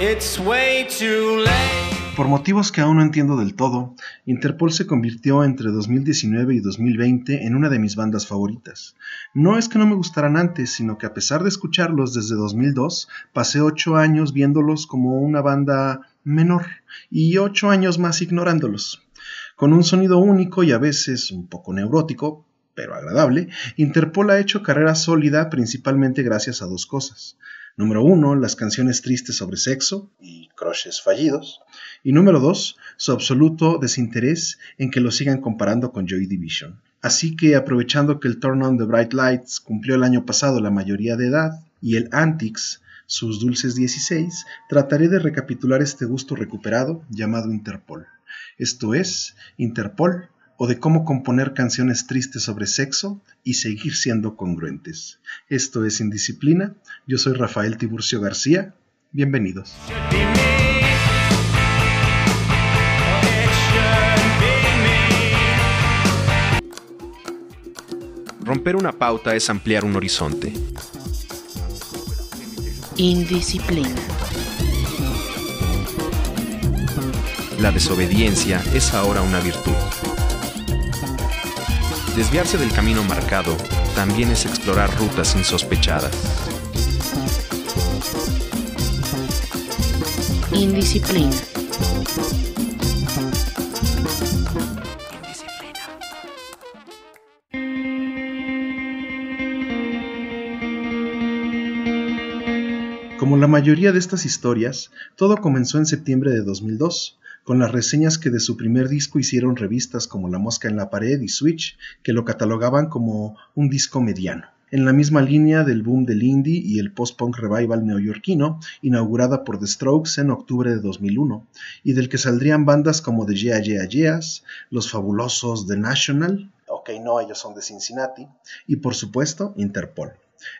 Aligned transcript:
It's 0.00 0.38
way 0.38 0.86
too 0.86 1.38
late. 1.44 2.14
Por 2.14 2.28
motivos 2.28 2.70
que 2.70 2.80
aún 2.80 2.98
no 2.98 3.02
entiendo 3.02 3.36
del 3.36 3.56
todo, 3.56 3.96
Interpol 4.26 4.70
se 4.70 4.86
convirtió 4.86 5.42
entre 5.42 5.72
2019 5.72 6.54
y 6.54 6.60
2020 6.60 7.44
en 7.44 7.56
una 7.56 7.68
de 7.68 7.80
mis 7.80 7.96
bandas 7.96 8.24
favoritas. 8.24 8.94
No 9.34 9.58
es 9.58 9.68
que 9.68 9.80
no 9.80 9.88
me 9.88 9.96
gustaran 9.96 10.36
antes, 10.36 10.70
sino 10.70 10.98
que 10.98 11.06
a 11.06 11.14
pesar 11.14 11.42
de 11.42 11.48
escucharlos 11.48 12.14
desde 12.14 12.36
2002, 12.36 13.08
pasé 13.32 13.60
ocho 13.60 13.96
años 13.96 14.32
viéndolos 14.32 14.86
como 14.86 15.18
una 15.18 15.42
banda 15.42 16.02
menor 16.22 16.66
y 17.10 17.38
ocho 17.38 17.68
años 17.68 17.98
más 17.98 18.22
ignorándolos. 18.22 19.02
Con 19.56 19.72
un 19.72 19.82
sonido 19.82 20.18
único 20.18 20.62
y 20.62 20.70
a 20.70 20.78
veces 20.78 21.32
un 21.32 21.48
poco 21.48 21.72
neurótico, 21.72 22.46
pero 22.74 22.94
agradable, 22.94 23.48
Interpol 23.76 24.30
ha 24.30 24.38
hecho 24.38 24.62
carrera 24.62 24.94
sólida 24.94 25.50
principalmente 25.50 26.22
gracias 26.22 26.62
a 26.62 26.66
dos 26.66 26.86
cosas. 26.86 27.36
Número 27.78 28.02
uno, 28.02 28.34
las 28.34 28.56
canciones 28.56 29.02
tristes 29.02 29.36
sobre 29.36 29.56
sexo 29.56 30.10
y 30.20 30.48
crushes 30.56 31.00
fallidos. 31.00 31.60
Y 32.02 32.10
número 32.10 32.40
dos, 32.40 32.76
su 32.96 33.12
absoluto 33.12 33.78
desinterés 33.78 34.58
en 34.78 34.90
que 34.90 34.98
lo 34.98 35.12
sigan 35.12 35.40
comparando 35.40 35.92
con 35.92 36.08
Joy 36.08 36.26
Division. 36.26 36.80
Así 37.02 37.36
que 37.36 37.54
aprovechando 37.54 38.18
que 38.18 38.26
el 38.26 38.40
Turn 38.40 38.64
on 38.64 38.78
the 38.78 38.84
Bright 38.84 39.12
Lights 39.12 39.60
cumplió 39.60 39.94
el 39.94 40.02
año 40.02 40.26
pasado 40.26 40.60
la 40.60 40.72
mayoría 40.72 41.14
de 41.14 41.28
edad 41.28 41.52
y 41.80 41.94
el 41.94 42.08
Antics 42.10 42.82
sus 43.06 43.38
dulces 43.38 43.76
16, 43.76 44.44
trataré 44.68 45.06
de 45.06 45.20
recapitular 45.20 45.80
este 45.80 46.04
gusto 46.04 46.34
recuperado 46.34 47.04
llamado 47.10 47.52
Interpol. 47.52 48.08
Esto 48.58 48.92
es 48.92 49.36
Interpol 49.56 50.28
o 50.58 50.66
de 50.66 50.78
cómo 50.80 51.04
componer 51.04 51.54
canciones 51.54 52.06
tristes 52.06 52.42
sobre 52.42 52.66
sexo 52.66 53.22
y 53.44 53.54
seguir 53.54 53.94
siendo 53.94 54.36
congruentes. 54.36 55.20
Esto 55.48 55.86
es 55.86 56.00
Indisciplina, 56.00 56.74
yo 57.06 57.16
soy 57.16 57.34
Rafael 57.34 57.78
Tiburcio 57.78 58.20
García, 58.20 58.74
bienvenidos. 59.12 59.74
Romper 68.40 68.76
una 68.76 68.92
pauta 68.92 69.36
es 69.36 69.48
ampliar 69.50 69.84
un 69.84 69.94
horizonte. 69.94 70.52
Indisciplina. 72.96 73.94
La 77.60 77.70
desobediencia 77.70 78.60
es 78.74 78.94
ahora 78.94 79.22
una 79.22 79.38
virtud. 79.38 80.07
Desviarse 82.18 82.58
del 82.58 82.72
camino 82.72 83.04
marcado 83.04 83.56
también 83.94 84.32
es 84.32 84.44
explorar 84.44 84.90
rutas 84.98 85.36
insospechadas. 85.36 86.10
Indisciplina. 90.52 91.30
Como 103.20 103.36
la 103.36 103.46
mayoría 103.46 103.92
de 103.92 104.00
estas 104.00 104.24
historias, 104.24 104.90
todo 105.14 105.36
comenzó 105.36 105.78
en 105.78 105.86
septiembre 105.86 106.32
de 106.32 106.42
2002, 106.42 107.16
con 107.48 107.60
las 107.60 107.72
reseñas 107.72 108.18
que 108.18 108.28
de 108.28 108.40
su 108.40 108.58
primer 108.58 108.90
disco 108.90 109.18
hicieron 109.18 109.56
revistas 109.56 110.06
como 110.06 110.28
La 110.28 110.38
Mosca 110.38 110.68
en 110.68 110.76
la 110.76 110.90
Pared 110.90 111.18
y 111.22 111.28
Switch, 111.28 111.78
que 112.02 112.12
lo 112.12 112.26
catalogaban 112.26 112.90
como 112.90 113.38
un 113.54 113.70
disco 113.70 114.02
mediano. 114.02 114.44
En 114.70 114.84
la 114.84 114.92
misma 114.92 115.22
línea 115.22 115.64
del 115.64 115.82
boom 115.82 116.04
del 116.04 116.22
indie 116.24 116.60
y 116.62 116.78
el 116.78 116.92
post-punk 116.92 117.38
revival 117.38 117.86
neoyorquino, 117.86 118.60
inaugurada 118.82 119.44
por 119.44 119.58
The 119.58 119.66
Strokes 119.66 120.20
en 120.20 120.28
octubre 120.28 120.72
de 120.72 120.80
2001, 120.80 121.46
y 121.84 121.94
del 121.94 122.10
que 122.10 122.18
saldrían 122.18 122.66
bandas 122.66 123.00
como 123.00 123.24
The 123.24 123.34
Yeah 123.34 123.62
Yeah 123.62 123.88
Yeahs, 123.88 124.44
Los 124.68 124.90
Fabulosos 124.90 125.66
The 125.66 125.78
National, 125.78 126.52
ok 126.66 126.90
no, 127.02 127.18
ellos 127.18 127.38
son 127.38 127.54
de 127.54 127.62
Cincinnati, 127.62 128.28
y 128.66 128.76
por 128.76 128.94
supuesto 128.94 129.54
Interpol. 129.56 130.12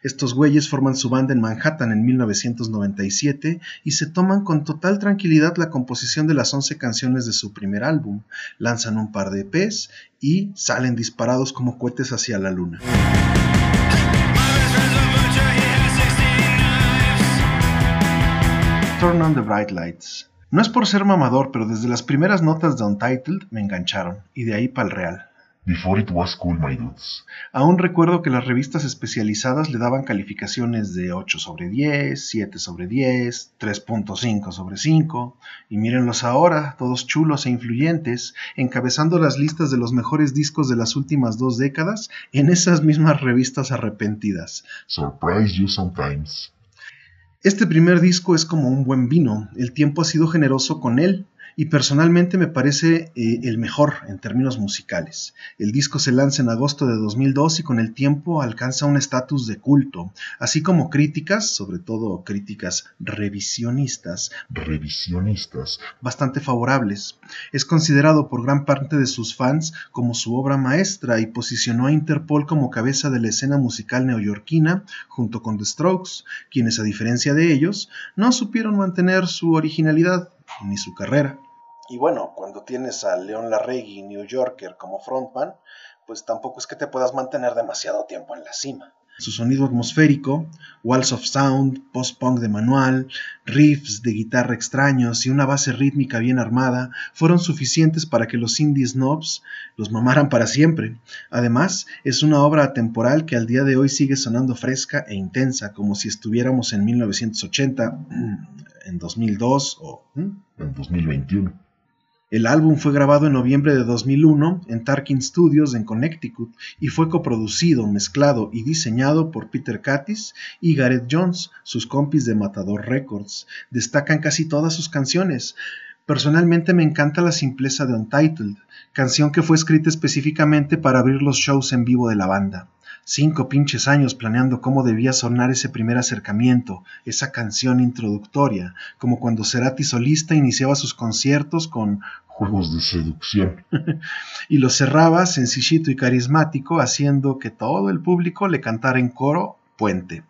Estos 0.02 0.34
güeyes 0.34 0.68
forman 0.68 0.96
su 0.96 1.08
banda 1.08 1.34
en 1.34 1.40
Manhattan 1.40 1.92
en 1.92 2.04
1997 2.04 3.60
y 3.84 3.90
se 3.92 4.06
toman 4.06 4.44
con 4.44 4.64
total 4.64 4.98
tranquilidad 4.98 5.56
la 5.56 5.70
composición 5.70 6.26
de 6.26 6.34
las 6.34 6.52
11 6.52 6.78
canciones 6.78 7.26
de 7.26 7.32
su 7.32 7.52
primer 7.52 7.84
álbum, 7.84 8.22
lanzan 8.58 8.98
un 8.98 9.12
par 9.12 9.30
de 9.30 9.40
EPs 9.40 9.90
y 10.20 10.50
salen 10.54 10.96
disparados 10.96 11.52
como 11.52 11.78
cohetes 11.78 12.12
hacia 12.12 12.38
la 12.38 12.50
luna. 12.50 12.80
Turn 19.00 19.22
on 19.22 19.32
the 19.32 19.40
Bright 19.40 19.70
Lights. 19.70 20.28
No 20.50 20.60
es 20.60 20.68
por 20.68 20.86
ser 20.86 21.04
mamador, 21.04 21.52
pero 21.52 21.66
desde 21.66 21.88
las 21.88 22.02
primeras 22.02 22.42
notas 22.42 22.76
de 22.76 22.84
Untitled 22.84 23.42
me 23.50 23.60
engancharon, 23.60 24.18
y 24.34 24.44
de 24.44 24.54
ahí 24.54 24.66
para 24.66 24.88
el 24.88 24.94
real. 24.94 25.27
Before 25.64 26.00
it 26.00 26.10
was 26.10 26.34
cool, 26.34 26.58
my 26.58 26.76
dudes. 26.76 27.24
Aún 27.52 27.76
recuerdo 27.76 28.22
que 28.22 28.30
las 28.30 28.46
revistas 28.46 28.84
especializadas 28.84 29.70
le 29.70 29.78
daban 29.78 30.04
calificaciones 30.04 30.94
de 30.94 31.12
8 31.12 31.38
sobre 31.38 31.68
10, 31.68 32.28
7 32.28 32.58
sobre 32.58 32.86
10, 32.86 33.52
3.5 33.60 34.52
sobre 34.52 34.76
5, 34.76 35.36
y 35.68 35.76
mírenlos 35.76 36.24
ahora, 36.24 36.76
todos 36.78 37.06
chulos 37.06 37.44
e 37.44 37.50
influyentes, 37.50 38.34
encabezando 38.56 39.18
las 39.18 39.38
listas 39.38 39.70
de 39.70 39.76
los 39.76 39.92
mejores 39.92 40.32
discos 40.32 40.68
de 40.68 40.76
las 40.76 40.96
últimas 40.96 41.36
dos 41.36 41.58
décadas 41.58 42.08
en 42.32 42.48
esas 42.48 42.82
mismas 42.82 43.20
revistas 43.20 43.70
arrepentidas. 43.70 44.64
Surprise 44.86 45.54
you 45.54 45.68
sometimes. 45.68 46.52
Este 47.42 47.66
primer 47.66 48.00
disco 48.00 48.34
es 48.34 48.44
como 48.44 48.68
un 48.68 48.84
buen 48.84 49.08
vino, 49.08 49.48
el 49.56 49.72
tiempo 49.72 50.02
ha 50.02 50.04
sido 50.04 50.26
generoso 50.28 50.80
con 50.80 50.98
él 50.98 51.26
y 51.60 51.64
personalmente 51.64 52.38
me 52.38 52.46
parece 52.46 53.10
eh, 53.16 53.40
el 53.42 53.58
mejor 53.58 53.94
en 54.06 54.20
términos 54.20 54.60
musicales. 54.60 55.34
El 55.58 55.72
disco 55.72 55.98
se 55.98 56.12
lanza 56.12 56.40
en 56.40 56.50
agosto 56.50 56.86
de 56.86 56.94
2002 56.94 57.58
y 57.58 57.62
con 57.64 57.80
el 57.80 57.94
tiempo 57.94 58.42
alcanza 58.42 58.86
un 58.86 58.96
estatus 58.96 59.48
de 59.48 59.58
culto, 59.58 60.12
así 60.38 60.62
como 60.62 60.88
críticas, 60.88 61.50
sobre 61.50 61.80
todo 61.80 62.22
críticas 62.22 62.84
revisionistas, 63.00 64.30
Revisionistas. 64.48 65.80
bastante 66.00 66.38
favorables. 66.38 67.18
Es 67.50 67.64
considerado 67.64 68.28
por 68.28 68.44
gran 68.44 68.64
parte 68.64 68.96
de 68.96 69.06
sus 69.06 69.34
fans 69.34 69.72
como 69.90 70.14
su 70.14 70.36
obra 70.36 70.58
maestra 70.58 71.18
y 71.18 71.26
posicionó 71.26 71.86
a 71.86 71.92
Interpol 71.92 72.46
como 72.46 72.70
cabeza 72.70 73.10
de 73.10 73.18
la 73.18 73.30
escena 73.30 73.58
musical 73.58 74.06
neoyorquina 74.06 74.84
junto 75.08 75.42
con 75.42 75.58
The 75.58 75.64
Strokes, 75.64 76.22
quienes 76.52 76.78
a 76.78 76.84
diferencia 76.84 77.34
de 77.34 77.52
ellos 77.52 77.90
no 78.14 78.30
supieron 78.30 78.76
mantener 78.76 79.26
su 79.26 79.54
originalidad 79.54 80.28
ni 80.64 80.76
su 80.76 80.94
carrera. 80.94 81.36
Y 81.90 81.96
bueno, 81.96 82.32
cuando 82.36 82.64
tienes 82.64 83.02
a 83.04 83.16
Leon 83.16 83.48
Larregui, 83.48 84.02
New 84.02 84.24
Yorker, 84.24 84.76
como 84.78 85.00
frontman, 85.00 85.54
pues 86.06 86.24
tampoco 86.24 86.58
es 86.58 86.66
que 86.66 86.76
te 86.76 86.86
puedas 86.86 87.14
mantener 87.14 87.54
demasiado 87.54 88.04
tiempo 88.04 88.36
en 88.36 88.44
la 88.44 88.52
cima. 88.52 88.92
Su 89.18 89.32
sonido 89.32 89.64
atmosférico, 89.64 90.46
walls 90.84 91.12
of 91.12 91.24
sound, 91.24 91.90
post-punk 91.90 92.38
de 92.38 92.48
manual, 92.48 93.08
riffs 93.46 94.02
de 94.02 94.12
guitarra 94.12 94.54
extraños 94.54 95.26
y 95.26 95.30
una 95.30 95.44
base 95.44 95.72
rítmica 95.72 96.20
bien 96.20 96.38
armada 96.38 96.90
fueron 97.14 97.40
suficientes 97.40 98.06
para 98.06 98.28
que 98.28 98.36
los 98.36 98.60
indie 98.60 98.86
snobs 98.86 99.42
los 99.76 99.90
mamaran 99.90 100.28
para 100.28 100.46
siempre. 100.46 101.00
Además, 101.30 101.86
es 102.04 102.22
una 102.22 102.44
obra 102.44 102.62
atemporal 102.62 103.24
que 103.24 103.34
al 103.34 103.46
día 103.46 103.64
de 103.64 103.76
hoy 103.76 103.88
sigue 103.88 104.14
sonando 104.14 104.54
fresca 104.54 105.04
e 105.08 105.14
intensa, 105.14 105.72
como 105.72 105.96
si 105.96 106.06
estuviéramos 106.06 106.72
en 106.72 106.84
1980, 106.84 107.98
en 108.84 108.98
2002 108.98 109.78
o... 109.80 110.04
¿hmm? 110.14 110.30
En 110.58 110.74
2021. 110.74 111.67
El 112.30 112.46
álbum 112.46 112.76
fue 112.76 112.92
grabado 112.92 113.26
en 113.26 113.32
noviembre 113.32 113.74
de 113.74 113.84
2001 113.84 114.60
en 114.68 114.84
Tarkin 114.84 115.22
Studios 115.22 115.74
en 115.74 115.84
Connecticut 115.84 116.54
y 116.78 116.88
fue 116.88 117.08
coproducido, 117.08 117.86
mezclado 117.86 118.50
y 118.52 118.64
diseñado 118.64 119.30
por 119.30 119.48
Peter 119.48 119.80
Katis 119.80 120.34
y 120.60 120.74
Gareth 120.74 121.06
Jones, 121.10 121.50
sus 121.62 121.86
compis 121.86 122.26
de 122.26 122.34
Matador 122.34 122.86
Records. 122.86 123.46
Destacan 123.70 124.18
casi 124.18 124.46
todas 124.46 124.74
sus 124.74 124.90
canciones. 124.90 125.56
Personalmente 126.04 126.74
me 126.74 126.82
encanta 126.82 127.22
la 127.22 127.32
simpleza 127.32 127.86
de 127.86 127.94
Untitled, 127.94 128.56
canción 128.92 129.32
que 129.32 129.42
fue 129.42 129.56
escrita 129.56 129.88
específicamente 129.88 130.76
para 130.76 130.98
abrir 130.98 131.22
los 131.22 131.38
shows 131.38 131.72
en 131.72 131.86
vivo 131.86 132.10
de 132.10 132.16
la 132.16 132.26
banda. 132.26 132.68
Cinco 133.10 133.48
pinches 133.48 133.88
años 133.88 134.14
planeando 134.14 134.60
cómo 134.60 134.82
debía 134.82 135.14
sonar 135.14 135.50
ese 135.50 135.70
primer 135.70 135.96
acercamiento, 135.96 136.84
esa 137.06 137.32
canción 137.32 137.80
introductoria, 137.80 138.74
como 138.98 139.18
cuando 139.18 139.44
Cerati 139.44 139.82
solista 139.82 140.34
iniciaba 140.34 140.74
sus 140.74 140.92
conciertos 140.92 141.68
con 141.68 142.00
Juegos 142.26 142.74
de 142.74 142.82
seducción. 142.82 143.64
y 144.50 144.58
lo 144.58 144.68
cerraba 144.68 145.24
sencillito 145.24 145.90
y 145.90 145.96
carismático, 145.96 146.80
haciendo 146.80 147.38
que 147.38 147.48
todo 147.48 147.88
el 147.88 147.98
público 147.98 148.46
le 148.46 148.60
cantara 148.60 148.98
en 148.98 149.08
coro 149.08 149.56
Puente. 149.78 150.24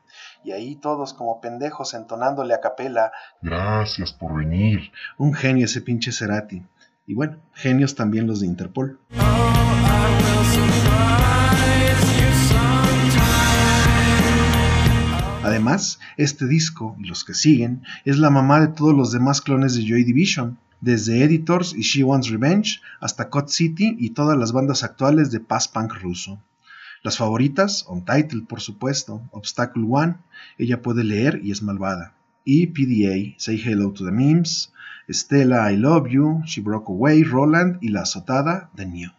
Y 0.45 0.53
ahí 0.53 0.77
todos 0.77 1.15
como 1.15 1.41
pendejos 1.41 1.95
entonándole 1.95 2.55
a 2.55 2.61
capela, 2.61 3.11
Gracias 3.43 4.13
por 4.13 4.37
venir. 4.37 4.93
un 5.17 5.35
genio 5.35 5.65
ese 5.65 5.81
pinche 5.81 6.13
Cerati. 6.13 6.63
Y 7.09 7.15
bueno, 7.15 7.39
genios 7.55 7.97
también 7.97 8.29
los 8.29 8.39
de 8.39 8.47
Interpol. 8.47 9.01
Además, 15.43 16.01
este 16.17 16.47
disco 16.47 16.97
y 16.99 17.07
los 17.07 17.25
que 17.25 17.35
siguen 17.35 17.83
es 18.05 18.19
la 18.19 18.31
mamá 18.31 18.61
de 18.61 18.69
todos 18.69 18.95
los 18.95 19.13
demás 19.13 19.41
clones 19.41 19.75
de 19.75 19.87
Joy 19.87 20.05
Division, 20.05 20.59
desde 20.81 21.23
Editors 21.23 21.75
y 21.75 21.83
She 21.83 22.03
Wants 22.03 22.29
Revenge 22.29 22.81
hasta 23.01 23.31
Cut 23.31 23.49
City 23.49 23.97
y 23.99 24.11
todas 24.11 24.37
las 24.37 24.53
bandas 24.53 24.83
actuales 24.83 25.31
de 25.31 25.41
paz 25.41 25.69
punk 25.69 25.95
ruso. 25.95 26.41
Las 27.03 27.17
favoritas, 27.17 27.85
Untitled 27.89 28.47
por 28.47 28.61
supuesto, 28.61 29.23
Obstacle 29.31 29.85
One, 29.89 30.17
Ella 30.59 30.83
puede 30.83 31.05
leer 31.05 31.41
y 31.43 31.53
es 31.53 31.63
malvada, 31.63 32.15
y 32.45 32.69
PDA, 32.69 33.35
Say 33.39 33.63
Hello 33.65 33.93
to 33.93 34.05
the 34.05 34.11
Memes, 34.11 34.73
Stella 35.09 35.71
I 35.73 35.77
Love 35.77 36.09
You, 36.09 36.43
She 36.45 36.61
Broke 36.61 36.91
Away, 36.91 37.23
Roland 37.23 37.79
y 37.81 37.89
La 37.89 38.03
Azotada, 38.03 38.71
The 38.75 38.87
New. 38.87 39.11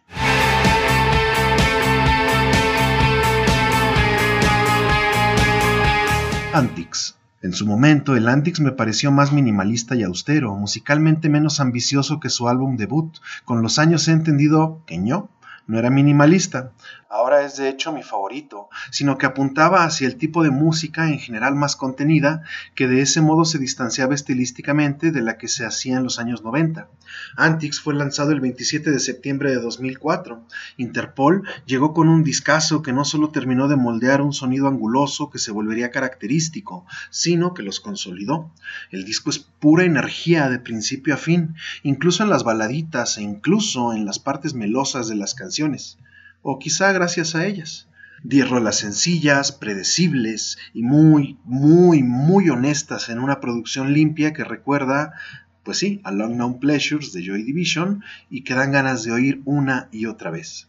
Antics. 6.52 7.16
En 7.42 7.52
su 7.52 7.64
momento, 7.64 8.16
el 8.16 8.28
Antics 8.28 8.58
me 8.58 8.72
pareció 8.72 9.12
más 9.12 9.32
minimalista 9.32 9.94
y 9.94 10.02
austero, 10.02 10.54
musicalmente 10.56 11.28
menos 11.28 11.60
ambicioso 11.60 12.18
que 12.18 12.28
su 12.28 12.48
álbum 12.48 12.76
debut. 12.76 13.18
Con 13.44 13.62
los 13.62 13.78
años 13.78 14.08
he 14.08 14.12
entendido 14.12 14.82
que 14.84 14.98
no, 14.98 15.28
no 15.68 15.78
era 15.78 15.90
minimalista. 15.90 16.72
Ahora 17.12 17.44
es 17.44 17.56
de 17.56 17.68
hecho 17.68 17.90
mi 17.92 18.04
favorito, 18.04 18.68
sino 18.92 19.18
que 19.18 19.26
apuntaba 19.26 19.82
hacia 19.82 20.06
el 20.06 20.14
tipo 20.14 20.44
de 20.44 20.52
música 20.52 21.08
en 21.08 21.18
general 21.18 21.56
más 21.56 21.74
contenida, 21.74 22.44
que 22.76 22.86
de 22.86 23.02
ese 23.02 23.20
modo 23.20 23.44
se 23.44 23.58
distanciaba 23.58 24.14
estilísticamente 24.14 25.10
de 25.10 25.20
la 25.20 25.36
que 25.36 25.48
se 25.48 25.66
hacía 25.66 25.96
en 25.96 26.04
los 26.04 26.20
años 26.20 26.44
90. 26.44 26.88
Antics 27.36 27.80
fue 27.80 27.94
lanzado 27.94 28.30
el 28.30 28.38
27 28.38 28.92
de 28.92 29.00
septiembre 29.00 29.50
de 29.50 29.56
2004. 29.56 30.46
Interpol 30.76 31.42
llegó 31.66 31.94
con 31.94 32.08
un 32.08 32.22
discazo 32.22 32.80
que 32.80 32.92
no 32.92 33.04
solo 33.04 33.30
terminó 33.30 33.66
de 33.66 33.74
moldear 33.74 34.22
un 34.22 34.32
sonido 34.32 34.68
anguloso 34.68 35.30
que 35.30 35.40
se 35.40 35.50
volvería 35.50 35.90
característico, 35.90 36.86
sino 37.10 37.54
que 37.54 37.64
los 37.64 37.80
consolidó. 37.80 38.52
El 38.92 39.04
disco 39.04 39.30
es 39.30 39.40
pura 39.40 39.82
energía 39.82 40.48
de 40.48 40.60
principio 40.60 41.14
a 41.14 41.16
fin, 41.16 41.56
incluso 41.82 42.22
en 42.22 42.30
las 42.30 42.44
baladitas 42.44 43.18
e 43.18 43.22
incluso 43.22 43.92
en 43.94 44.06
las 44.06 44.20
partes 44.20 44.54
melosas 44.54 45.08
de 45.08 45.16
las 45.16 45.34
canciones, 45.34 45.98
o 46.42 46.58
quizá 46.58 46.92
gracias 46.92 47.34
a 47.34 47.46
ellas. 47.46 47.88
Diez 48.22 48.48
rolas 48.48 48.76
sencillas, 48.76 49.50
predecibles 49.52 50.58
y 50.74 50.82
muy, 50.82 51.38
muy, 51.44 52.02
muy 52.02 52.50
honestas 52.50 53.08
en 53.08 53.18
una 53.18 53.40
producción 53.40 53.94
limpia 53.94 54.32
que 54.32 54.44
recuerda 54.44 55.14
pues 55.62 55.78
sí, 55.78 56.00
a 56.04 56.10
Long 56.10 56.34
Known 56.34 56.58
Pleasures 56.58 57.12
de 57.12 57.24
Joy 57.24 57.42
Division 57.42 58.02
y 58.28 58.42
que 58.42 58.54
dan 58.54 58.72
ganas 58.72 59.04
de 59.04 59.12
oír 59.12 59.42
una 59.44 59.88
y 59.92 60.06
otra 60.06 60.30
vez. 60.30 60.68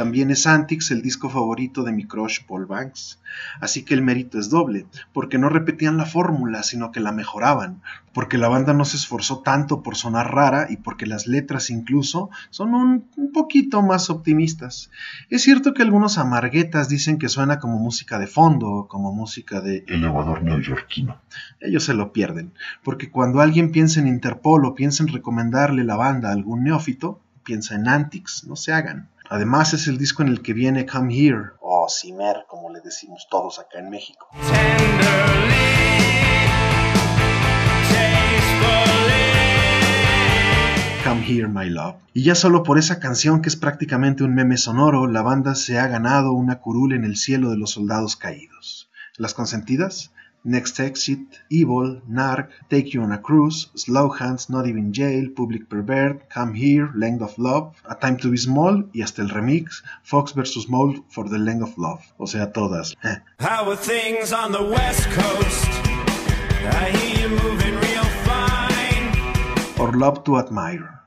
También 0.00 0.30
es 0.30 0.46
Antics 0.46 0.92
el 0.92 1.02
disco 1.02 1.28
favorito 1.28 1.82
de 1.82 1.92
mi 1.92 2.06
crush 2.06 2.46
Paul 2.48 2.64
Banks. 2.64 3.20
Así 3.60 3.84
que 3.84 3.92
el 3.92 4.00
mérito 4.00 4.38
es 4.38 4.48
doble, 4.48 4.86
porque 5.12 5.36
no 5.36 5.50
repetían 5.50 5.98
la 5.98 6.06
fórmula, 6.06 6.62
sino 6.62 6.90
que 6.90 7.00
la 7.00 7.12
mejoraban, 7.12 7.82
porque 8.14 8.38
la 8.38 8.48
banda 8.48 8.72
no 8.72 8.86
se 8.86 8.96
esforzó 8.96 9.40
tanto 9.40 9.82
por 9.82 9.96
sonar 9.96 10.34
rara 10.34 10.68
y 10.70 10.78
porque 10.78 11.04
las 11.04 11.26
letras 11.26 11.68
incluso 11.68 12.30
son 12.48 12.74
un, 12.74 13.10
un 13.14 13.32
poquito 13.32 13.82
más 13.82 14.08
optimistas. 14.08 14.90
Es 15.28 15.42
cierto 15.42 15.74
que 15.74 15.82
algunos 15.82 16.16
amarguetas 16.16 16.88
dicen 16.88 17.18
que 17.18 17.28
suena 17.28 17.58
como 17.58 17.78
música 17.78 18.18
de 18.18 18.26
fondo, 18.26 18.86
como 18.88 19.12
música 19.12 19.60
de 19.60 19.84
Elevador 19.86 20.42
neoyorquino. 20.42 21.20
ellos 21.60 21.84
se 21.84 21.92
lo 21.92 22.10
pierden, 22.14 22.54
porque 22.82 23.10
cuando 23.10 23.42
alguien 23.42 23.70
piensa 23.70 24.00
en 24.00 24.06
Interpol 24.06 24.64
o 24.64 24.74
piensa 24.74 25.02
en 25.02 25.10
recomendarle 25.10 25.84
la 25.84 25.96
banda 25.96 26.30
a 26.30 26.32
algún 26.32 26.64
neófito, 26.64 27.20
piensa 27.44 27.74
en 27.74 27.86
Antics, 27.86 28.44
no 28.44 28.56
se 28.56 28.72
hagan. 28.72 29.09
Además 29.32 29.72
es 29.74 29.86
el 29.86 29.96
disco 29.96 30.22
en 30.22 30.28
el 30.28 30.42
que 30.42 30.52
viene 30.52 30.86
Come 30.86 31.14
Here, 31.14 31.50
o 31.60 31.86
Cimer, 31.88 32.46
como 32.48 32.68
le 32.68 32.80
decimos 32.80 33.28
todos 33.30 33.60
acá 33.60 33.78
en 33.78 33.88
México. 33.88 34.26
Come 41.04 41.24
Here 41.24 41.46
My 41.46 41.70
Love. 41.70 41.94
Y 42.12 42.24
ya 42.24 42.34
solo 42.34 42.64
por 42.64 42.76
esa 42.76 42.98
canción 42.98 43.40
que 43.40 43.50
es 43.50 43.54
prácticamente 43.54 44.24
un 44.24 44.34
meme 44.34 44.56
sonoro, 44.56 45.06
la 45.06 45.22
banda 45.22 45.54
se 45.54 45.78
ha 45.78 45.86
ganado 45.86 46.32
una 46.32 46.58
curul 46.58 46.92
en 46.92 47.04
el 47.04 47.16
cielo 47.16 47.50
de 47.50 47.56
los 47.56 47.70
soldados 47.70 48.16
caídos. 48.16 48.90
Las 49.16 49.34
consentidas, 49.34 50.10
Next 50.44 50.80
Exit, 50.80 51.18
Evil, 51.50 52.00
Narc, 52.10 52.48
Take 52.70 52.94
You 52.94 53.02
on 53.02 53.12
a 53.12 53.18
Cruise, 53.18 53.68
Slow 53.74 54.08
Hands, 54.08 54.48
Not 54.48 54.66
Even 54.66 54.92
Jail, 54.92 55.28
Public 55.36 55.68
Pervert, 55.68 56.28
Come 56.30 56.54
Here, 56.54 56.90
Length 56.96 57.22
of 57.22 57.38
Love, 57.38 57.74
A 57.84 57.94
Time 57.94 58.16
to 58.18 58.30
Be 58.30 58.36
Small 58.38 58.84
y 58.94 59.02
hasta 59.02 59.22
el 59.22 59.28
remix 59.28 59.82
Fox 60.02 60.32
vs. 60.32 60.68
Mold 60.68 61.02
for 61.08 61.28
the 61.28 61.38
Length 61.38 61.62
of 61.62 61.78
Love. 61.78 62.00
O 62.18 62.26
sea, 62.26 62.52
todas. 62.52 62.94
Eh. 63.04 63.16
How 63.38 63.68
are 63.70 63.76
things 63.76 64.32
on 64.32 64.52
the 64.52 64.62
West 64.62 65.06
Coast? 65.10 65.68
I 66.62 66.90
hear 66.90 67.28
you 67.28 67.36
moving 67.42 67.74
real 67.74 68.04
fine. 68.24 69.78
or 69.78 69.92
Love 69.92 70.24
to 70.24 70.38
Admire. 70.38 70.99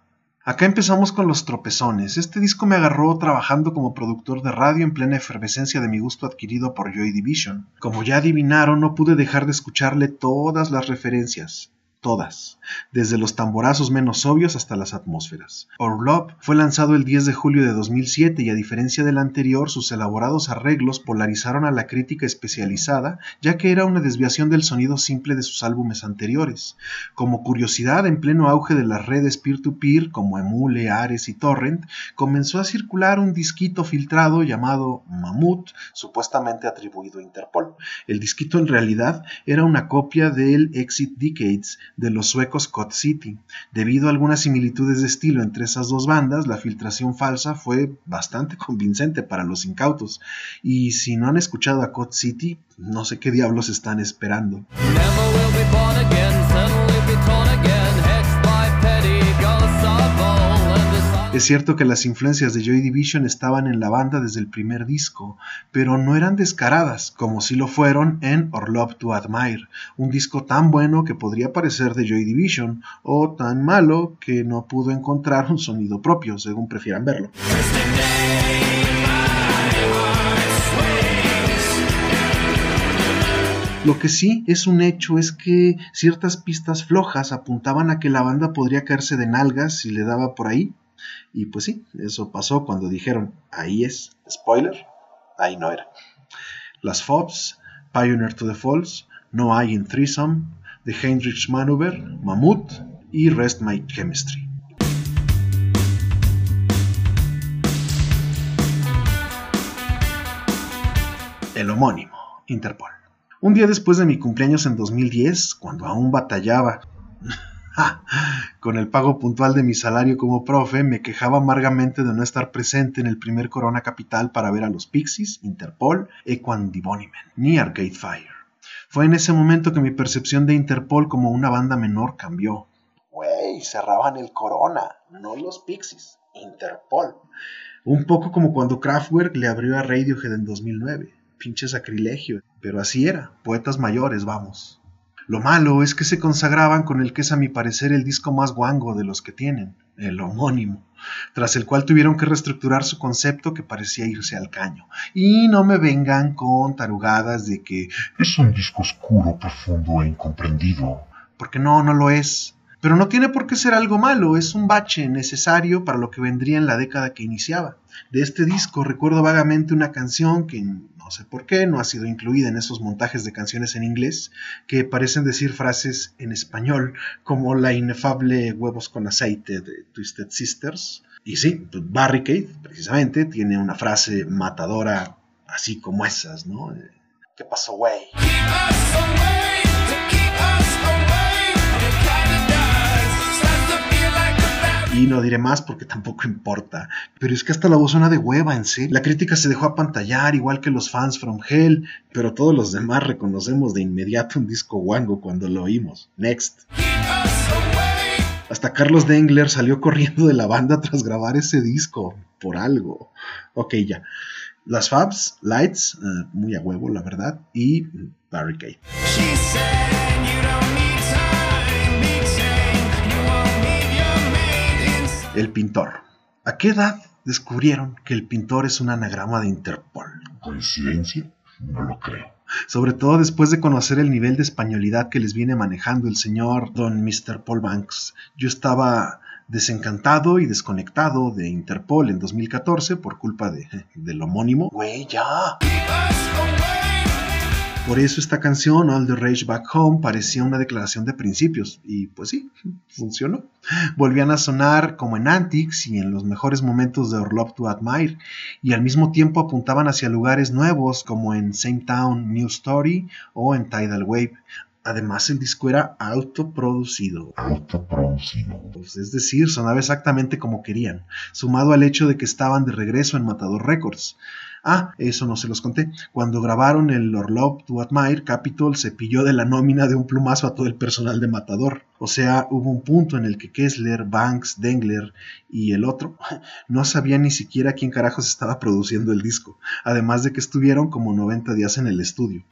Acá 0.45 0.65
empezamos 0.65 1.13
con 1.13 1.25
los 1.25 1.45
tropezones. 1.45 2.17
Este 2.17 2.41
disco 2.41 2.65
me 2.65 2.75
agarró 2.75 3.17
trabajando 3.17 3.73
como 3.73 3.93
productor 3.93 4.41
de 4.41 4.51
radio 4.51 4.83
en 4.83 4.93
plena 4.93 5.15
efervescencia 5.15 5.79
de 5.79 5.87
mi 5.87 5.99
gusto 5.99 6.25
adquirido 6.25 6.73
por 6.73 6.93
Joy 6.93 7.13
Division. 7.13 7.69
Como 7.79 8.03
ya 8.03 8.17
adivinaron, 8.17 8.81
no 8.81 8.93
pude 8.93 9.15
dejar 9.15 9.45
de 9.45 9.53
escucharle 9.53 10.09
todas 10.09 10.69
las 10.69 10.87
referencias. 10.87 11.71
Todas, 12.03 12.59
desde 12.91 13.17
los 13.17 13.37
tamborazos 13.37 13.89
menos 13.89 14.25
obvios 14.25 14.57
hasta 14.57 14.75
las 14.75 14.93
atmósferas. 14.93 15.69
Our 15.79 16.03
Love 16.03 16.33
fue 16.41 16.53
lanzado 16.53 16.95
el 16.95 17.05
10 17.05 17.27
de 17.27 17.33
julio 17.33 17.63
de 17.63 17.71
2007 17.71 18.43
y 18.43 18.49
a 18.49 18.55
diferencia 18.55 19.05
del 19.05 19.17
anterior, 19.17 19.69
sus 19.69 19.89
elaborados 19.93 20.49
arreglos 20.49 20.99
polarizaron 20.99 21.63
a 21.63 21.71
la 21.71 21.87
crítica 21.87 22.25
especializada, 22.25 23.19
ya 23.41 23.55
que 23.55 23.71
era 23.71 23.85
una 23.85 24.01
desviación 24.01 24.49
del 24.49 24.63
sonido 24.63 24.97
simple 24.97 25.35
de 25.35 25.43
sus 25.43 25.63
álbumes 25.63 26.03
anteriores. 26.03 26.75
Como 27.15 27.41
curiosidad, 27.41 28.05
en 28.05 28.19
pleno 28.19 28.49
auge 28.49 28.75
de 28.75 28.83
las 28.83 29.05
redes 29.05 29.37
peer-to-peer 29.37 30.11
como 30.11 30.37
Emule, 30.37 30.89
Ares 30.89 31.29
y 31.29 31.33
Torrent, 31.33 31.85
comenzó 32.15 32.59
a 32.59 32.65
circular 32.65 33.17
un 33.17 33.33
disquito 33.33 33.85
filtrado 33.85 34.43
llamado 34.43 35.05
Mammoth, 35.07 35.69
supuestamente 35.93 36.67
atribuido 36.67 37.19
a 37.19 37.23
Interpol. 37.23 37.75
El 38.07 38.19
disquito 38.19 38.59
en 38.59 38.67
realidad 38.67 39.23
era 39.45 39.63
una 39.63 39.87
copia 39.87 40.29
del 40.29 40.69
Exit 40.73 41.17
Decades 41.17 41.79
de 41.97 42.09
los 42.09 42.27
suecos 42.27 42.67
Cod 42.67 42.91
City. 42.91 43.37
Debido 43.71 44.07
a 44.07 44.11
algunas 44.11 44.41
similitudes 44.41 45.01
de 45.01 45.07
estilo 45.07 45.43
entre 45.43 45.65
esas 45.65 45.89
dos 45.89 46.07
bandas, 46.07 46.47
la 46.47 46.57
filtración 46.57 47.15
falsa 47.15 47.55
fue 47.55 47.93
bastante 48.05 48.57
convincente 48.57 49.23
para 49.23 49.43
los 49.43 49.65
incautos. 49.65 50.21
Y 50.61 50.91
si 50.91 51.15
no 51.15 51.27
han 51.27 51.37
escuchado 51.37 51.81
a 51.81 51.91
Cod 51.91 52.11
City, 52.11 52.57
no 52.77 53.05
sé 53.05 53.19
qué 53.19 53.31
diablos 53.31 53.69
están 53.69 53.99
esperando. 53.99 54.65
Es 61.43 61.47
cierto 61.47 61.75
que 61.75 61.83
las 61.83 62.05
influencias 62.05 62.53
de 62.53 62.63
Joy 62.63 62.79
Division 62.79 63.25
estaban 63.25 63.67
en 63.67 63.81
la 63.81 63.89
banda 63.89 64.21
desde 64.21 64.39
el 64.39 64.47
primer 64.47 64.85
disco, 64.85 65.37
pero 65.73 65.97
no 65.97 66.15
eran 66.15 66.37
descaradas, 66.37 67.11
como 67.11 67.41
si 67.41 67.57
lo 67.57 67.67
fueron 67.67 68.17
en 68.21 68.47
Or 68.53 68.69
Love 68.69 68.95
to 68.95 69.13
Admire, 69.13 69.67
un 69.97 70.09
disco 70.09 70.45
tan 70.45 70.71
bueno 70.71 71.03
que 71.03 71.15
podría 71.15 71.51
parecer 71.51 71.95
de 71.95 72.07
Joy 72.07 72.23
Division, 72.23 72.81
o 73.01 73.35
tan 73.37 73.61
malo 73.61 74.15
que 74.21 74.45
no 74.45 74.67
pudo 74.67 74.91
encontrar 74.91 75.51
un 75.51 75.57
sonido 75.57 76.01
propio, 76.01 76.37
según 76.37 76.69
prefieran 76.69 77.03
verlo. 77.03 77.29
Lo 83.83 83.99
que 83.99 84.07
sí 84.07 84.45
es 84.47 84.65
un 84.65 84.79
hecho 84.79 85.19
es 85.19 85.33
que 85.33 85.75
ciertas 85.91 86.37
pistas 86.37 86.85
flojas 86.85 87.33
apuntaban 87.33 87.89
a 87.89 87.99
que 87.99 88.09
la 88.09 88.21
banda 88.21 88.53
podría 88.53 88.85
caerse 88.85 89.17
de 89.17 89.27
nalgas 89.27 89.79
si 89.79 89.91
le 89.91 90.05
daba 90.05 90.35
por 90.35 90.47
ahí. 90.47 90.73
Y 91.33 91.47
pues 91.47 91.65
sí, 91.65 91.85
eso 91.99 92.31
pasó 92.31 92.65
cuando 92.65 92.89
dijeron, 92.89 93.33
ahí 93.51 93.83
es. 93.83 94.11
Spoiler, 94.29 94.85
ahí 95.37 95.57
no 95.57 95.71
era. 95.71 95.87
Las 96.81 97.03
Fobs, 97.03 97.59
Pioneer 97.93 98.33
to 98.33 98.47
the 98.47 98.55
Falls, 98.55 99.07
No 99.31 99.59
I 99.61 99.73
in 99.73 99.85
Threesome, 99.85 100.43
The 100.85 100.93
Heinrich 100.93 101.49
Maneuver, 101.49 101.97
Mammoth 102.21 102.73
y 103.11 103.29
Rest 103.29 103.61
My 103.61 103.85
Chemistry. 103.87 104.49
El 111.55 111.69
homónimo, 111.69 112.17
Interpol. 112.47 112.89
Un 113.39 113.53
día 113.53 113.67
después 113.67 113.97
de 113.97 114.05
mi 114.05 114.17
cumpleaños 114.17 114.65
en 114.65 114.75
2010, 114.75 115.55
cuando 115.55 115.85
aún 115.85 116.11
batallaba 116.11 116.81
con 118.59 118.77
el 118.77 118.87
pago 118.87 119.19
puntual 119.19 119.53
de 119.53 119.63
mi 119.63 119.73
salario 119.73 120.17
como 120.17 120.43
profe, 120.43 120.83
me 120.83 121.01
quejaba 121.01 121.37
amargamente 121.37 122.03
de 122.03 122.13
no 122.13 122.23
estar 122.23 122.51
presente 122.51 123.01
en 123.01 123.07
el 123.07 123.17
primer 123.17 123.49
Corona 123.49 123.81
Capital 123.81 124.31
para 124.31 124.51
ver 124.51 124.63
a 124.63 124.69
los 124.69 124.87
Pixies, 124.87 125.39
Interpol, 125.43 126.09
Equan 126.25 126.71
Divonimen, 126.71 127.31
ni 127.35 127.57
Arcade 127.57 127.91
Fire. 127.91 128.29
Fue 128.89 129.05
en 129.05 129.13
ese 129.13 129.33
momento 129.33 129.73
que 129.73 129.81
mi 129.81 129.91
percepción 129.91 130.45
de 130.45 130.53
Interpol 130.53 131.09
como 131.09 131.31
una 131.31 131.49
banda 131.49 131.75
menor 131.75 132.15
cambió. 132.15 132.67
Güey, 133.11 133.61
cerraban 133.61 134.17
el 134.17 134.31
Corona, 134.31 134.97
no 135.09 135.35
los 135.35 135.59
Pixies. 135.59 136.19
Interpol. 136.35 137.15
Un 137.85 138.05
poco 138.05 138.31
como 138.31 138.53
cuando 138.53 138.79
Kraftwerk 138.79 139.35
le 139.35 139.47
abrió 139.47 139.77
a 139.77 139.83
Radiohead 139.83 140.33
en 140.33 140.45
2009. 140.45 141.13
Pinche 141.37 141.67
sacrilegio. 141.67 142.41
Pero 142.61 142.79
así 142.79 143.07
era. 143.07 143.31
Poetas 143.43 143.77
mayores, 143.77 144.25
vamos. 144.25 144.81
Lo 145.27 145.39
malo 145.39 145.83
es 145.83 145.95
que 145.95 146.03
se 146.03 146.19
consagraban 146.19 146.83
con 146.83 147.01
el 147.01 147.13
que 147.13 147.21
es 147.21 147.31
a 147.31 147.37
mi 147.37 147.49
parecer 147.49 147.91
el 147.93 148.03
disco 148.03 148.31
más 148.33 148.51
guango 148.51 148.93
de 148.95 149.03
los 149.05 149.21
que 149.21 149.31
tienen, 149.31 149.75
el 149.97 150.19
homónimo, 150.19 150.83
tras 151.33 151.55
el 151.55 151.65
cual 151.65 151.85
tuvieron 151.85 152.17
que 152.17 152.25
reestructurar 152.25 152.83
su 152.83 152.97
concepto 152.99 153.53
que 153.53 153.63
parecía 153.63 154.05
irse 154.05 154.35
al 154.35 154.49
caño. 154.49 154.87
Y 155.13 155.47
no 155.47 155.63
me 155.63 155.77
vengan 155.77 156.33
con 156.33 156.75
tarugadas 156.75 157.45
de 157.45 157.61
que, 157.61 157.89
Es 158.19 158.37
un 158.37 158.53
disco 158.53 158.81
oscuro, 158.81 159.37
profundo 159.37 160.01
e 160.01 160.07
incomprendido. 160.07 161.03
porque 161.37 161.59
no, 161.59 161.83
no 161.83 161.93
lo 161.93 162.09
es. 162.09 162.55
Pero 162.81 162.97
no 162.97 163.07
tiene 163.07 163.29
por 163.29 163.47
qué 163.47 163.55
ser 163.55 163.73
algo 163.73 163.97
malo, 163.97 164.35
es 164.35 164.55
un 164.55 164.67
bache 164.67 165.07
necesario 165.07 165.85
para 165.85 165.97
lo 165.97 166.11
que 166.11 166.19
vendría 166.19 166.57
en 166.57 166.65
la 166.65 166.75
década 166.75 167.13
que 167.13 167.23
iniciaba. 167.23 167.77
De 168.11 168.21
este 168.21 168.43
disco 168.43 168.83
recuerdo 168.83 169.21
vagamente 169.21 169.73
una 169.73 169.93
canción 169.93 170.47
que 170.47 170.65
no 171.03 171.11
sé 171.11 171.25
por 171.25 171.45
qué 171.45 171.67
no 171.67 171.79
ha 171.79 171.83
sido 171.83 172.05
incluida 172.05 172.47
en 172.47 172.57
esos 172.57 172.79
montajes 172.79 173.23
de 173.25 173.33
canciones 173.33 173.75
en 173.75 173.83
inglés, 173.83 174.31
que 174.67 174.83
parecen 174.83 175.23
decir 175.25 175.53
frases 175.53 176.15
en 176.17 176.31
español, 176.31 176.93
como 177.23 177.55
la 177.55 177.73
inefable 177.73 178.53
huevos 178.53 178.89
con 178.89 179.07
aceite 179.07 179.59
de 179.59 179.83
Twisted 179.93 180.29
Sisters. 180.29 181.03
Y 181.23 181.37
sí, 181.37 181.55
pues 181.71 181.83
Barricade, 181.91 182.49
precisamente, 182.61 183.25
tiene 183.25 183.57
una 183.57 183.75
frase 183.75 184.25
matadora 184.25 185.17
así 185.47 185.79
como 185.79 186.05
esas, 186.05 186.47
¿no? 186.47 186.73
¿Qué 187.35 187.45
pasó, 187.45 187.73
güey? 187.73 187.99
Y 194.95 195.07
no 195.07 195.21
diré 195.21 195.39
más 195.39 195.63
porque 195.63 195.85
tampoco 195.85 196.27
importa. 196.27 196.87
Pero 197.19 197.33
es 197.33 197.43
que 197.43 197.51
hasta 197.51 197.67
la 197.67 197.77
voz 197.77 197.91
suena 197.91 198.09
de 198.09 198.17
hueva, 198.17 198.55
en 198.55 198.63
serio. 198.63 198.93
La 198.93 199.01
crítica 199.01 199.35
se 199.35 199.49
dejó 199.49 199.65
apantallar, 199.65 200.35
igual 200.35 200.59
que 200.59 200.69
los 200.69 200.91
fans 200.91 201.17
from 201.17 201.39
Hell, 201.47 201.87
pero 202.13 202.33
todos 202.35 202.53
los 202.53 202.71
demás 202.71 203.01
reconocemos 203.01 203.73
de 203.73 203.81
inmediato 203.81 204.37
un 204.37 204.45
disco 204.45 204.77
wango 204.77 205.19
cuando 205.19 205.49
lo 205.49 205.63
oímos. 205.63 206.11
Next. 206.15 206.69
Hasta 208.49 208.73
Carlos 208.73 209.07
Dengler 209.07 209.49
salió 209.49 209.81
corriendo 209.81 210.27
de 210.27 210.35
la 210.35 210.45
banda 210.45 210.79
tras 210.79 211.03
grabar 211.03 211.37
ese 211.37 211.61
disco, 211.61 212.15
por 212.39 212.55
algo. 212.55 213.11
Ok, 213.55 213.73
ya. 213.87 214.03
Las 214.65 214.89
Fabs, 214.89 215.37
Lights, 215.41 215.97
eh, 216.01 216.27
muy 216.33 216.55
a 216.55 216.61
huevo, 216.61 216.87
la 216.89 217.01
verdad, 217.01 217.41
y 217.51 217.87
Barricade. 218.29 218.79
She 219.15 219.35
El 225.35 225.49
pintor. 225.49 226.01
¿A 226.45 226.57
qué 226.57 226.69
edad 226.69 227.01
descubrieron 227.25 227.95
que 228.05 228.13
el 228.13 228.27
pintor 228.27 228.67
es 228.67 228.79
un 228.81 228.91
anagrama 228.91 229.41
de 229.41 229.47
Interpol? 229.47 230.21
¿Coincidencia? 230.39 231.31
No 231.59 231.81
lo 231.81 231.99
creo. 231.99 232.27
Sobre 232.67 232.93
todo 232.93 233.17
después 233.17 233.49
de 233.49 233.59
conocer 233.59 233.97
el 233.97 234.11
nivel 234.11 234.35
de 234.35 234.43
españolidad 234.43 235.09
que 235.09 235.19
les 235.19 235.33
viene 235.33 235.55
manejando 235.55 236.07
el 236.07 236.17
señor 236.17 236.71
Don 236.73 237.03
Mr. 237.03 237.43
Paul 237.43 237.61
Banks. 237.61 238.13
Yo 238.37 238.47
estaba 238.47 239.21
desencantado 239.47 240.37
y 240.37 240.45
desconectado 240.45 241.31
de 241.31 241.49
Interpol 241.49 242.11
en 242.11 242.19
2014 242.19 242.97
por 242.97 243.17
culpa 243.17 243.49
de, 243.49 243.67
del 243.95 244.21
homónimo. 244.21 244.69
Güey, 244.69 245.07
ya. 245.07 245.57
Por 247.85 247.99
eso 247.99 248.21
esta 248.21 248.39
canción, 248.39 248.89
All 248.89 249.05
the 249.07 249.15
Rage 249.15 249.43
Back 249.43 249.65
Home, 249.75 249.99
parecía 250.01 250.45
una 250.45 250.57
declaración 250.57 251.03
de 251.03 251.13
principios. 251.13 251.81
Y 251.83 252.07
pues 252.07 252.29
sí, 252.29 252.49
funcionó. 252.87 253.43
Volvían 253.97 254.31
a 254.31 254.37
sonar 254.37 254.95
como 254.95 255.17
en 255.17 255.27
Antics 255.27 255.87
y 255.87 255.97
en 255.97 256.11
los 256.11 256.23
mejores 256.23 256.61
momentos 256.61 257.11
de 257.11 257.17
Orlov 257.17 257.53
to 257.55 257.67
Admire, 257.67 258.17
y 258.61 258.71
al 258.71 258.81
mismo 258.81 259.11
tiempo 259.11 259.41
apuntaban 259.41 259.89
hacia 259.89 260.07
lugares 260.07 260.51
nuevos 260.51 261.03
como 261.03 261.35
en 261.35 261.53
Same 261.53 261.81
Town, 261.85 262.33
New 262.33 262.47
Story 262.47 263.09
o 263.33 263.53
en 263.53 263.69
Tidal 263.69 264.03
Wave. 264.03 264.33
Además, 264.85 265.29
el 265.29 265.39
disco 265.39 265.69
era 265.69 265.97
autoproducido. 265.99 267.33
Autoproducido. 267.35 268.61
Pues, 268.71 268.95
es 268.95 269.11
decir, 269.11 269.49
sonaba 269.49 269.79
exactamente 269.79 270.39
como 270.39 270.63
querían, 270.63 271.05
sumado 271.33 271.73
al 271.73 271.83
hecho 271.83 272.07
de 272.07 272.15
que 272.15 272.25
estaban 272.25 272.63
de 272.63 272.71
regreso 272.71 273.17
en 273.17 273.25
Matador 273.25 273.65
Records. 273.65 274.17
Ah, 274.63 274.93
eso 274.97 275.25
no 275.25 275.35
se 275.35 275.49
los 275.49 275.59
conté. 275.59 275.91
Cuando 276.13 276.41
grabaron 276.41 276.89
el 276.89 277.13
Orlov 277.13 277.65
to 277.65 277.81
Admire, 277.81 278.23
Capitol 278.23 278.77
se 278.77 278.91
pilló 278.91 279.23
de 279.23 279.33
la 279.33 279.43
nómina 279.43 279.87
de 279.87 279.95
un 279.95 280.07
plumazo 280.07 280.47
a 280.47 280.55
todo 280.55 280.67
el 280.67 280.75
personal 280.75 281.19
de 281.19 281.27
Matador. 281.27 281.81
O 281.99 282.07
sea, 282.07 282.47
hubo 282.49 282.69
un 282.69 282.81
punto 282.81 283.17
en 283.17 283.25
el 283.25 283.37
que 283.37 283.51
Kessler, 283.51 284.05
Banks, 284.05 284.61
Dengler 284.61 285.13
y 285.49 285.73
el 285.73 285.83
otro 285.83 286.17
no 286.69 286.85
sabían 286.85 287.23
ni 287.23 287.31
siquiera 287.31 287.73
quién 287.73 287.91
carajos 287.91 288.27
estaba 288.27 288.59
produciendo 288.59 289.11
el 289.11 289.21
disco, 289.21 289.59
además 289.83 290.23
de 290.23 290.31
que 290.31 290.39
estuvieron 290.39 290.89
como 290.89 291.13
90 291.13 291.53
días 291.53 291.77
en 291.77 291.87
el 291.87 291.99
estudio. 291.99 292.43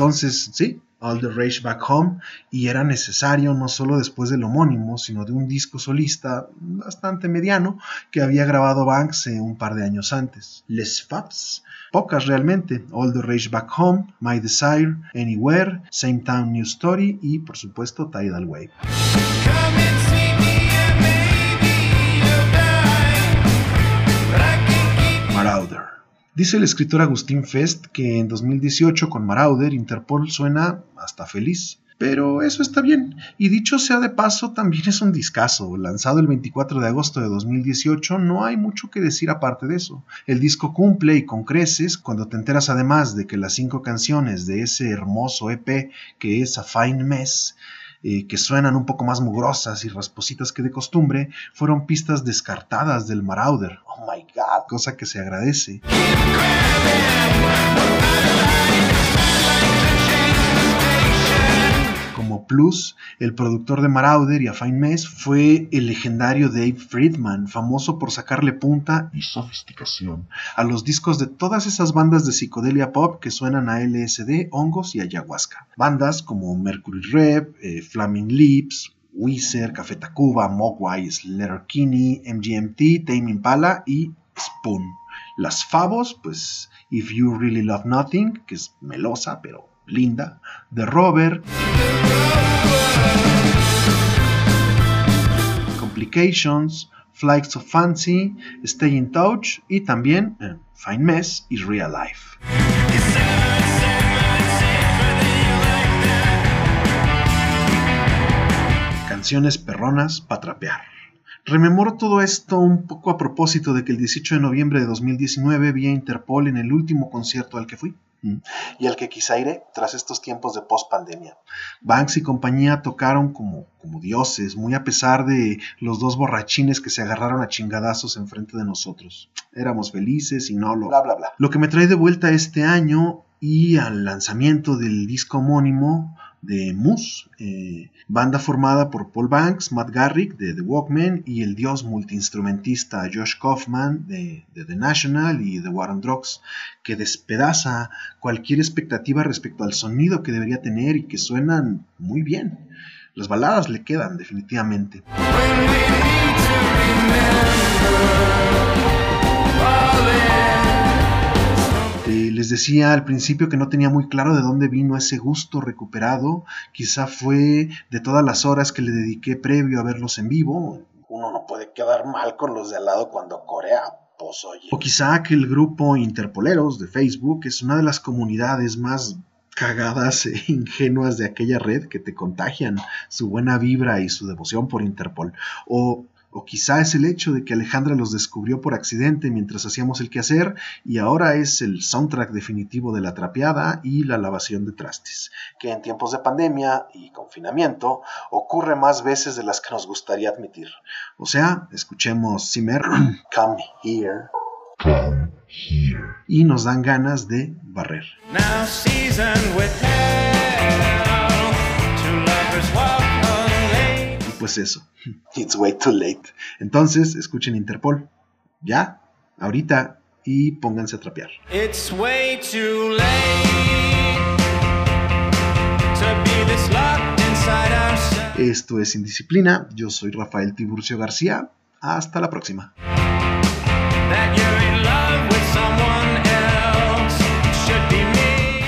Entonces, 0.00 0.48
sí, 0.54 0.80
All 1.00 1.20
the 1.20 1.28
Rage 1.28 1.60
Back 1.60 1.82
Home, 1.90 2.20
y 2.50 2.68
era 2.68 2.84
necesario 2.84 3.52
no 3.52 3.68
solo 3.68 3.98
después 3.98 4.30
del 4.30 4.44
homónimo, 4.44 4.96
sino 4.96 5.26
de 5.26 5.32
un 5.32 5.46
disco 5.46 5.78
solista 5.78 6.48
bastante 6.58 7.28
mediano 7.28 7.78
que 8.10 8.22
había 8.22 8.46
grabado 8.46 8.86
Banks 8.86 9.26
eh, 9.26 9.38
un 9.38 9.58
par 9.58 9.74
de 9.74 9.84
años 9.84 10.14
antes. 10.14 10.64
Les 10.68 11.06
Fabs, 11.06 11.64
pocas 11.92 12.24
realmente, 12.24 12.82
All 12.92 13.12
the 13.12 13.20
Rage 13.20 13.50
Back 13.50 13.70
Home, 13.76 14.14
My 14.20 14.40
Desire, 14.40 14.96
Anywhere, 15.14 15.82
Same 15.90 16.20
Town 16.20 16.50
New 16.50 16.64
Story 16.64 17.18
y 17.20 17.40
por 17.40 17.58
supuesto 17.58 18.08
Tidal 18.08 18.46
Wave. 18.46 18.70
Marauder. 25.34 25.99
Dice 26.32 26.58
el 26.58 26.62
escritor 26.62 27.00
Agustín 27.00 27.44
Fest 27.44 27.86
que 27.86 28.20
en 28.20 28.28
2018 28.28 29.10
con 29.10 29.26
Marauder 29.26 29.74
Interpol 29.74 30.30
suena 30.30 30.84
hasta 30.96 31.26
feliz. 31.26 31.80
Pero 31.98 32.40
eso 32.40 32.62
está 32.62 32.80
bien, 32.80 33.16
y 33.36 33.50
dicho 33.50 33.78
sea 33.78 34.00
de 34.00 34.08
paso, 34.08 34.52
también 34.52 34.84
es 34.86 35.02
un 35.02 35.12
discazo. 35.12 35.76
Lanzado 35.76 36.20
el 36.20 36.28
24 36.28 36.80
de 36.80 36.86
agosto 36.86 37.20
de 37.20 37.26
2018, 37.26 38.18
no 38.18 38.44
hay 38.44 38.56
mucho 38.56 38.90
que 38.90 39.02
decir 39.02 39.28
aparte 39.28 39.66
de 39.66 39.76
eso. 39.76 40.02
El 40.26 40.40
disco 40.40 40.72
cumple 40.72 41.16
y 41.16 41.26
con 41.26 41.44
creces 41.44 41.98
cuando 41.98 42.28
te 42.28 42.36
enteras 42.36 42.70
además 42.70 43.16
de 43.16 43.26
que 43.26 43.36
las 43.36 43.52
cinco 43.52 43.82
canciones 43.82 44.46
de 44.46 44.62
ese 44.62 44.88
hermoso 44.88 45.50
EP 45.50 45.90
que 46.18 46.40
es 46.40 46.56
A 46.56 46.62
Fine 46.62 47.04
Mess 47.04 47.56
eh, 48.02 48.26
que 48.26 48.36
suenan 48.36 48.76
un 48.76 48.86
poco 48.86 49.04
más 49.04 49.20
mugrosas 49.20 49.84
y 49.84 49.88
raspositas 49.88 50.52
que 50.52 50.62
de 50.62 50.70
costumbre, 50.70 51.30
fueron 51.52 51.86
pistas 51.86 52.24
descartadas 52.24 53.06
del 53.06 53.22
Marauder. 53.22 53.78
Oh 53.86 54.10
my 54.10 54.22
god, 54.34 54.66
cosa 54.68 54.96
que 54.96 55.06
se 55.06 55.20
agradece. 55.20 55.80
Como 62.30 62.46
plus, 62.46 62.94
el 63.18 63.34
productor 63.34 63.82
de 63.82 63.88
Marauder 63.88 64.40
y 64.40 64.46
A 64.46 64.54
Fine 64.54 64.78
Mess 64.78 65.08
fue 65.08 65.68
el 65.72 65.88
legendario 65.88 66.48
Dave 66.48 66.76
Friedman, 66.76 67.48
famoso 67.48 67.98
por 67.98 68.12
sacarle 68.12 68.52
punta 68.52 69.10
Y 69.12 69.22
sofisticación. 69.22 70.28
a 70.54 70.62
los 70.62 70.84
discos 70.84 71.18
de 71.18 71.26
todas 71.26 71.66
esas 71.66 71.92
bandas 71.92 72.24
de 72.24 72.30
psicodelia 72.30 72.92
pop 72.92 73.20
que 73.20 73.32
suenan 73.32 73.68
a 73.68 73.80
LSD, 73.80 74.46
hongos 74.52 74.94
y 74.94 75.00
ayahuasca. 75.00 75.66
Bandas 75.76 76.22
como 76.22 76.56
Mercury 76.56 77.00
Rev, 77.00 77.52
eh, 77.62 77.82
Flaming 77.82 78.28
Lips, 78.28 78.92
Weezer, 79.12 79.72
Café 79.72 79.96
Tacuba, 79.96 80.48
Mogwai, 80.48 81.08
Letterkenny, 81.24 82.22
MGMT, 82.24 83.06
Tame 83.06 83.28
Impala 83.28 83.82
y 83.86 84.12
Spoon. 84.38 84.84
Las 85.36 85.64
favos, 85.64 86.16
pues 86.22 86.70
If 86.90 87.10
You 87.12 87.36
Really 87.36 87.62
Love 87.62 87.86
Nothing, 87.86 88.44
que 88.46 88.54
es 88.54 88.76
melosa 88.80 89.42
pero 89.42 89.69
linda, 89.90 90.40
The 90.74 90.86
Rover, 90.86 91.42
Complications, 95.78 96.90
Flights 97.12 97.56
of 97.56 97.64
Fancy, 97.64 98.34
Stay 98.64 98.96
in 98.96 99.12
Touch 99.12 99.60
y 99.68 99.82
también 99.82 100.36
eh, 100.40 100.56
Fine 100.74 101.04
Mess 101.04 101.46
y 101.50 101.56
Real 101.58 101.92
Life. 101.92 102.38
Canciones 109.08 109.58
perronas 109.58 110.20
para 110.20 110.40
trapear. 110.40 110.80
Rememoro 111.44 111.94
todo 111.94 112.22
esto 112.22 112.58
un 112.58 112.86
poco 112.86 113.10
a 113.10 113.18
propósito 113.18 113.74
de 113.74 113.84
que 113.84 113.92
el 113.92 113.98
18 113.98 114.36
de 114.36 114.40
noviembre 114.40 114.80
de 114.80 114.86
2019 114.86 115.72
vi 115.72 115.88
a 115.88 115.90
Interpol 115.90 116.48
en 116.48 116.56
el 116.56 116.72
último 116.72 117.10
concierto 117.10 117.58
al 117.58 117.66
que 117.66 117.76
fui 117.76 117.94
y 118.22 118.86
al 118.86 118.96
que 118.96 119.08
quizá 119.08 119.38
iré 119.38 119.64
tras 119.74 119.94
estos 119.94 120.20
tiempos 120.20 120.54
de 120.54 120.62
post-pandemia. 120.62 121.38
Banks 121.80 122.16
y 122.16 122.22
compañía 122.22 122.82
tocaron 122.82 123.32
como, 123.32 123.66
como 123.80 124.00
dioses, 124.00 124.56
muy 124.56 124.74
a 124.74 124.84
pesar 124.84 125.24
de 125.26 125.58
los 125.78 125.98
dos 125.98 126.16
borrachines 126.16 126.80
que 126.80 126.90
se 126.90 127.02
agarraron 127.02 127.42
a 127.42 127.48
chingadazos 127.48 128.16
enfrente 128.16 128.56
de 128.56 128.64
nosotros. 128.64 129.30
Éramos 129.52 129.92
felices 129.92 130.50
y 130.50 130.56
no 130.56 130.76
lo 130.76 130.88
bla 130.88 131.00
bla 131.00 131.14
bla. 131.14 131.32
Lo 131.38 131.50
que 131.50 131.58
me 131.58 131.68
trae 131.68 131.86
de 131.86 131.94
vuelta 131.94 132.30
este 132.30 132.64
año 132.64 133.24
y 133.40 133.78
al 133.78 134.04
lanzamiento 134.04 134.76
del 134.76 135.06
disco 135.06 135.38
homónimo, 135.38 136.16
de 136.42 136.72
Moose, 136.72 137.28
eh, 137.38 137.90
banda 138.08 138.38
formada 138.38 138.90
por 138.90 139.12
Paul 139.12 139.28
Banks, 139.28 139.72
Matt 139.72 139.90
Garrick 139.90 140.36
de 140.36 140.54
The 140.54 140.62
Walkmen 140.62 141.22
y 141.26 141.42
el 141.42 141.54
dios 141.54 141.84
multiinstrumentista 141.84 143.08
Josh 143.12 143.38
Kaufman 143.38 144.06
de, 144.06 144.44
de 144.54 144.64
The 144.64 144.76
National 144.76 145.42
y 145.42 145.60
The 145.60 145.68
War 145.68 145.90
on 145.90 146.00
Drugs, 146.00 146.40
que 146.82 146.96
despedaza 146.96 147.90
cualquier 148.20 148.58
expectativa 148.58 149.22
respecto 149.22 149.64
al 149.64 149.74
sonido 149.74 150.22
que 150.22 150.32
debería 150.32 150.62
tener 150.62 150.96
y 150.96 151.04
que 151.04 151.18
suenan 151.18 151.86
muy 151.98 152.22
bien. 152.22 152.58
Las 153.14 153.28
baladas 153.28 153.68
le 153.68 153.82
quedan 153.82 154.16
definitivamente. 154.16 155.02
Les 162.40 162.48
decía 162.48 162.94
al 162.94 163.04
principio 163.04 163.50
que 163.50 163.58
no 163.58 163.68
tenía 163.68 163.90
muy 163.90 164.08
claro 164.08 164.34
de 164.34 164.40
dónde 164.40 164.68
vino 164.68 164.96
ese 164.96 165.18
gusto 165.18 165.60
recuperado. 165.60 166.46
Quizá 166.72 167.06
fue 167.06 167.68
de 167.90 168.00
todas 168.00 168.24
las 168.24 168.46
horas 168.46 168.72
que 168.72 168.80
le 168.80 168.92
dediqué 168.92 169.36
previo 169.36 169.78
a 169.78 169.82
verlos 169.82 170.16
en 170.16 170.30
vivo. 170.30 170.80
Uno 171.10 171.32
no 171.32 171.44
puede 171.46 171.70
quedar 171.74 172.06
mal 172.06 172.36
con 172.36 172.54
los 172.54 172.70
de 172.70 172.78
al 172.78 172.86
lado 172.86 173.10
cuando 173.10 173.44
corea. 173.44 173.82
Pues, 174.18 174.42
oye. 174.46 174.68
O 174.72 174.78
quizá 174.78 175.22
que 175.22 175.34
el 175.34 175.48
grupo 175.48 175.98
Interpoleros 175.98 176.78
de 176.78 176.86
Facebook 176.86 177.40
es 177.44 177.60
una 177.60 177.76
de 177.76 177.82
las 177.82 178.00
comunidades 178.00 178.78
más 178.78 179.16
cagadas 179.54 180.24
e 180.24 180.42
ingenuas 180.48 181.18
de 181.18 181.26
aquella 181.26 181.58
red 181.58 181.88
que 181.88 181.98
te 181.98 182.14
contagian 182.14 182.78
su 183.10 183.28
buena 183.28 183.58
vibra 183.58 184.00
y 184.00 184.08
su 184.08 184.26
devoción 184.26 184.66
por 184.66 184.80
Interpol. 184.80 185.34
O 185.66 186.06
o 186.30 186.44
quizá 186.44 186.80
es 186.80 186.94
el 186.94 187.04
hecho 187.04 187.32
de 187.32 187.44
que 187.44 187.54
Alejandra 187.54 187.94
los 187.94 188.12
descubrió 188.12 188.60
por 188.60 188.74
accidente 188.74 189.30
mientras 189.30 189.66
hacíamos 189.66 190.00
el 190.00 190.10
quehacer 190.10 190.54
y 190.84 190.98
ahora 190.98 191.34
es 191.34 191.60
el 191.62 191.82
soundtrack 191.82 192.30
definitivo 192.30 192.94
de 192.94 193.00
la 193.00 193.14
trapeada 193.14 193.80
y 193.82 194.04
la 194.04 194.18
lavación 194.18 194.64
de 194.64 194.72
trastes, 194.72 195.30
que 195.58 195.70
en 195.72 195.82
tiempos 195.82 196.12
de 196.12 196.18
pandemia 196.18 196.86
y 196.94 197.10
confinamiento 197.12 198.02
ocurre 198.30 198.76
más 198.76 199.02
veces 199.02 199.36
de 199.36 199.42
las 199.42 199.60
que 199.60 199.70
nos 199.70 199.86
gustaría 199.86 200.30
admitir. 200.30 200.68
O 201.16 201.26
sea, 201.26 201.68
escuchemos 201.72 202.50
Zimmer, 202.52 202.82
Come 203.34 203.56
Here, 203.82 204.28
Come 204.82 205.32
here. 205.48 206.00
y 206.26 206.44
nos 206.44 206.64
dan 206.64 206.82
ganas 206.82 207.28
de 207.28 207.54
barrer. 207.62 208.04
Now 208.32 208.66
with 209.56 209.82
hell, 209.82 210.99
pues 214.40 214.56
eso, 214.56 214.82
it's 215.36 215.54
way 215.54 215.74
too 215.74 215.92
late. 215.92 216.22
Entonces, 216.60 217.14
escuchen 217.14 217.54
Interpol, 217.54 218.08
ya, 218.62 219.02
ahorita, 219.38 220.00
y 220.24 220.52
pónganse 220.52 220.96
a 220.96 220.98
trapear. 220.98 221.28
It's 221.52 221.92
way 221.92 222.40
too 222.40 222.96
late 222.96 223.04
to 225.94 226.06
be 226.24 226.44
this 226.50 226.70
locked 226.70 227.20
inside 227.20 227.70
ourselves. 227.70 228.38
Esto 228.38 228.80
es 228.80 228.94
Indisciplina, 228.94 229.68
yo 229.74 229.90
soy 229.90 230.10
Rafael 230.10 230.54
Tiburcio 230.54 230.96
García, 230.96 231.50
hasta 231.82 232.18
la 232.20 232.30
próxima. 232.30 232.72
That 232.78 234.34
you're 234.34 234.62
in 234.66 234.82
love 234.82 235.28
with 235.28 235.44
someone 235.52 236.16
else 236.24 237.22
should 237.66 237.88
be 237.90 238.02
me. 238.16 238.64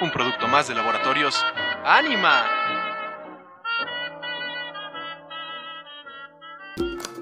Un 0.00 0.10
producto 0.10 0.48
más 0.48 0.68
de 0.68 0.74
laboratorios. 0.74 1.36
¡Anima! 1.84 2.67
Thank 6.78 7.02
you. 7.08 7.17